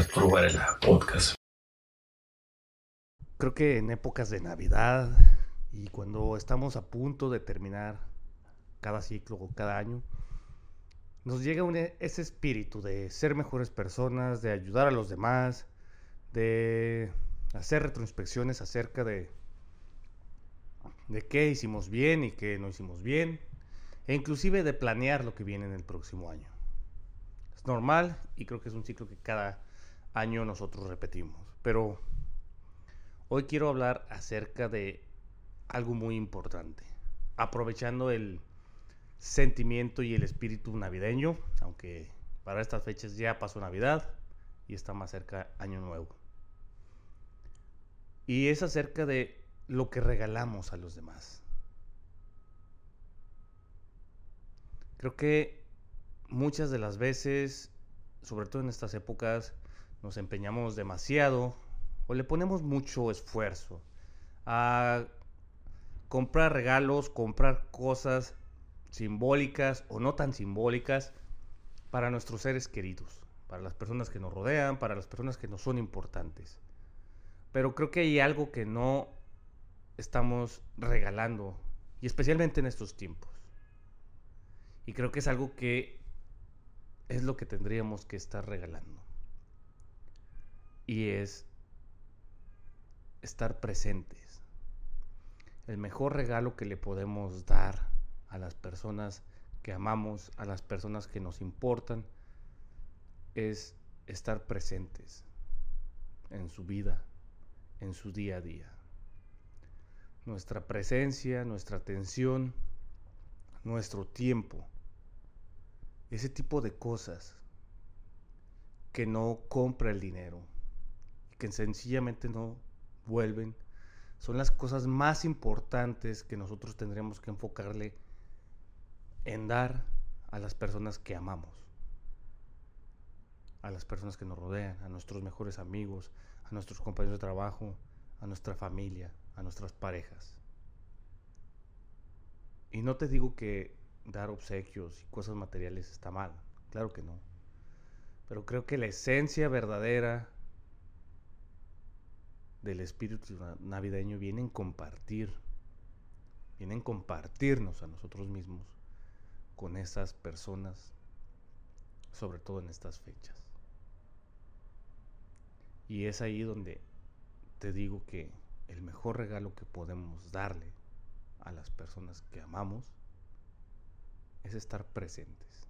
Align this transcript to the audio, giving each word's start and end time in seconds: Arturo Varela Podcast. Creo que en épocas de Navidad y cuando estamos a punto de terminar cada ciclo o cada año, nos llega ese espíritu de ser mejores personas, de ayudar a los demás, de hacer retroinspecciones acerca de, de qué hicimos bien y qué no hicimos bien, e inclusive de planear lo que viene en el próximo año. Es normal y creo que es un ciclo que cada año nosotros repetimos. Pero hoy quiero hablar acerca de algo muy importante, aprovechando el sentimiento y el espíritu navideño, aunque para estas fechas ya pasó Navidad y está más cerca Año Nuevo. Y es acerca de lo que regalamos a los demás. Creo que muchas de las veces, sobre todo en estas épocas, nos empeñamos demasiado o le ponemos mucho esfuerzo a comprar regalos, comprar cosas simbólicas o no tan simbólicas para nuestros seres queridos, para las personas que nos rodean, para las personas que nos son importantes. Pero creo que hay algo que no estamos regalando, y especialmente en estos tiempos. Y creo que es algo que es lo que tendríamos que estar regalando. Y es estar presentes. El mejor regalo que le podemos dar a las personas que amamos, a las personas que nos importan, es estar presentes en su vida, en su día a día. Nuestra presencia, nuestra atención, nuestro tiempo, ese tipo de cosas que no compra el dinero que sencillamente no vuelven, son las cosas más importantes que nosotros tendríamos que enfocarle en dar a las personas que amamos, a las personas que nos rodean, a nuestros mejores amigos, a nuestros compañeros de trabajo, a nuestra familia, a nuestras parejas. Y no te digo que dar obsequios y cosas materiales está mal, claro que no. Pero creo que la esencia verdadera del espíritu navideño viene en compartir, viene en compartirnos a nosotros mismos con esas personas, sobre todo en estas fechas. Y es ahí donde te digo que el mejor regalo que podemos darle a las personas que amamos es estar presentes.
Arturo 0.00 0.30
Varela 0.30 0.78
Podcast. 0.80 1.34
Creo 3.36 3.52
que 3.52 3.76
en 3.76 3.90
épocas 3.90 4.30
de 4.30 4.40
Navidad 4.40 5.10
y 5.72 5.88
cuando 5.88 6.38
estamos 6.38 6.76
a 6.76 6.88
punto 6.88 7.28
de 7.28 7.38
terminar 7.38 8.00
cada 8.80 9.02
ciclo 9.02 9.36
o 9.36 9.50
cada 9.54 9.76
año, 9.76 10.02
nos 11.24 11.44
llega 11.44 11.68
ese 11.98 12.22
espíritu 12.22 12.80
de 12.80 13.10
ser 13.10 13.34
mejores 13.34 13.68
personas, 13.68 14.40
de 14.40 14.52
ayudar 14.52 14.86
a 14.86 14.90
los 14.90 15.10
demás, 15.10 15.66
de 16.32 17.12
hacer 17.52 17.82
retroinspecciones 17.82 18.62
acerca 18.62 19.04
de, 19.04 19.28
de 21.08 21.20
qué 21.20 21.48
hicimos 21.48 21.90
bien 21.90 22.24
y 22.24 22.32
qué 22.32 22.58
no 22.58 22.70
hicimos 22.70 23.02
bien, 23.02 23.38
e 24.06 24.14
inclusive 24.14 24.62
de 24.62 24.72
planear 24.72 25.26
lo 25.26 25.34
que 25.34 25.44
viene 25.44 25.66
en 25.66 25.72
el 25.72 25.84
próximo 25.84 26.30
año. 26.30 26.48
Es 27.54 27.66
normal 27.66 28.18
y 28.36 28.46
creo 28.46 28.62
que 28.62 28.70
es 28.70 28.74
un 28.74 28.86
ciclo 28.86 29.06
que 29.06 29.18
cada 29.18 29.60
año 30.14 30.44
nosotros 30.44 30.88
repetimos. 30.88 31.40
Pero 31.62 32.00
hoy 33.28 33.44
quiero 33.44 33.68
hablar 33.68 34.06
acerca 34.10 34.68
de 34.68 35.04
algo 35.68 35.94
muy 35.94 36.16
importante, 36.16 36.84
aprovechando 37.36 38.10
el 38.10 38.40
sentimiento 39.18 40.02
y 40.02 40.14
el 40.14 40.22
espíritu 40.22 40.76
navideño, 40.76 41.38
aunque 41.60 42.10
para 42.44 42.60
estas 42.60 42.82
fechas 42.82 43.16
ya 43.16 43.38
pasó 43.38 43.60
Navidad 43.60 44.08
y 44.66 44.74
está 44.74 44.94
más 44.94 45.10
cerca 45.10 45.50
Año 45.58 45.80
Nuevo. 45.80 46.08
Y 48.26 48.48
es 48.48 48.62
acerca 48.62 49.06
de 49.06 49.44
lo 49.66 49.90
que 49.90 50.00
regalamos 50.00 50.72
a 50.72 50.76
los 50.76 50.94
demás. 50.94 51.42
Creo 54.96 55.16
que 55.16 55.64
muchas 56.28 56.70
de 56.70 56.78
las 56.78 56.98
veces, 56.98 57.70
sobre 58.22 58.46
todo 58.46 58.62
en 58.62 58.68
estas 58.68 58.94
épocas, 58.94 59.54
nos 60.02 60.16
empeñamos 60.16 60.76
demasiado 60.76 61.56
o 62.06 62.14
le 62.14 62.24
ponemos 62.24 62.62
mucho 62.62 63.10
esfuerzo 63.10 63.82
a 64.46 65.04
comprar 66.08 66.52
regalos, 66.52 67.08
comprar 67.08 67.68
cosas 67.70 68.34
simbólicas 68.90 69.84
o 69.88 70.00
no 70.00 70.14
tan 70.14 70.32
simbólicas 70.32 71.12
para 71.90 72.10
nuestros 72.10 72.42
seres 72.42 72.68
queridos, 72.68 73.22
para 73.46 73.62
las 73.62 73.74
personas 73.74 74.10
que 74.10 74.18
nos 74.18 74.32
rodean, 74.32 74.78
para 74.78 74.94
las 74.94 75.06
personas 75.06 75.36
que 75.36 75.48
nos 75.48 75.62
son 75.62 75.78
importantes. 75.78 76.58
Pero 77.52 77.74
creo 77.74 77.90
que 77.90 78.00
hay 78.00 78.20
algo 78.20 78.50
que 78.50 78.64
no 78.66 79.08
estamos 79.96 80.62
regalando, 80.76 81.56
y 82.00 82.06
especialmente 82.06 82.60
en 82.60 82.66
estos 82.66 82.96
tiempos. 82.96 83.30
Y 84.86 84.94
creo 84.94 85.12
que 85.12 85.18
es 85.18 85.28
algo 85.28 85.54
que 85.54 86.00
es 87.08 87.22
lo 87.22 87.36
que 87.36 87.46
tendríamos 87.46 88.04
que 88.04 88.16
estar 88.16 88.48
regalando. 88.48 89.09
Y 90.90 91.10
es 91.10 91.46
estar 93.22 93.60
presentes. 93.60 94.42
El 95.68 95.78
mejor 95.78 96.16
regalo 96.16 96.56
que 96.56 96.64
le 96.64 96.76
podemos 96.76 97.46
dar 97.46 97.92
a 98.26 98.38
las 98.38 98.56
personas 98.56 99.22
que 99.62 99.72
amamos, 99.72 100.32
a 100.36 100.44
las 100.46 100.62
personas 100.62 101.06
que 101.06 101.20
nos 101.20 101.42
importan, 101.42 102.04
es 103.36 103.76
estar 104.08 104.48
presentes 104.48 105.24
en 106.30 106.50
su 106.50 106.64
vida, 106.64 107.04
en 107.78 107.94
su 107.94 108.10
día 108.10 108.38
a 108.38 108.40
día. 108.40 108.68
Nuestra 110.26 110.66
presencia, 110.66 111.44
nuestra 111.44 111.76
atención, 111.76 112.52
nuestro 113.62 114.08
tiempo, 114.08 114.66
ese 116.10 116.28
tipo 116.28 116.60
de 116.60 116.74
cosas 116.74 117.36
que 118.90 119.06
no 119.06 119.38
compra 119.48 119.92
el 119.92 120.00
dinero 120.00 120.49
que 121.40 121.50
sencillamente 121.50 122.28
no 122.28 122.58
vuelven, 123.06 123.56
son 124.18 124.36
las 124.36 124.50
cosas 124.50 124.86
más 124.86 125.24
importantes 125.24 126.22
que 126.22 126.36
nosotros 126.36 126.76
tendríamos 126.76 127.20
que 127.20 127.30
enfocarle 127.30 127.94
en 129.24 129.48
dar 129.48 129.86
a 130.30 130.38
las 130.38 130.54
personas 130.54 130.98
que 130.98 131.16
amamos, 131.16 131.50
a 133.62 133.70
las 133.70 133.86
personas 133.86 134.18
que 134.18 134.26
nos 134.26 134.38
rodean, 134.38 134.80
a 134.82 134.90
nuestros 134.90 135.22
mejores 135.22 135.58
amigos, 135.58 136.12
a 136.44 136.50
nuestros 136.52 136.78
compañeros 136.80 137.18
de 137.18 137.26
trabajo, 137.26 137.74
a 138.20 138.26
nuestra 138.26 138.54
familia, 138.54 139.10
a 139.34 139.42
nuestras 139.42 139.72
parejas. 139.72 140.36
Y 142.70 142.82
no 142.82 142.96
te 142.96 143.08
digo 143.08 143.34
que 143.34 143.74
dar 144.04 144.28
obsequios 144.28 145.02
y 145.02 145.06
cosas 145.06 145.34
materiales 145.36 145.90
está 145.90 146.10
mal, 146.10 146.32
claro 146.70 146.90
que 146.90 147.02
no. 147.02 147.18
Pero 148.28 148.44
creo 148.44 148.66
que 148.66 148.76
la 148.76 148.86
esencia 148.86 149.48
verdadera 149.48 150.28
del 152.62 152.80
espíritu 152.80 153.38
navideño 153.60 154.18
viene 154.18 154.42
en 154.42 154.48
compartir, 154.48 155.32
viene 156.58 156.74
en 156.74 156.80
compartirnos 156.80 157.82
a 157.82 157.86
nosotros 157.86 158.28
mismos 158.28 158.66
con 159.56 159.76
esas 159.76 160.12
personas, 160.12 160.92
sobre 162.12 162.38
todo 162.38 162.60
en 162.60 162.68
estas 162.68 163.00
fechas. 163.00 163.36
Y 165.88 166.04
es 166.04 166.20
ahí 166.20 166.42
donde 166.42 166.80
te 167.58 167.72
digo 167.72 168.04
que 168.06 168.30
el 168.68 168.80
mejor 168.80 169.16
regalo 169.16 169.54
que 169.54 169.64
podemos 169.64 170.30
darle 170.30 170.72
a 171.40 171.52
las 171.52 171.70
personas 171.70 172.22
que 172.30 172.40
amamos 172.40 172.90
es 174.44 174.54
estar 174.54 174.84
presentes. 174.86 175.69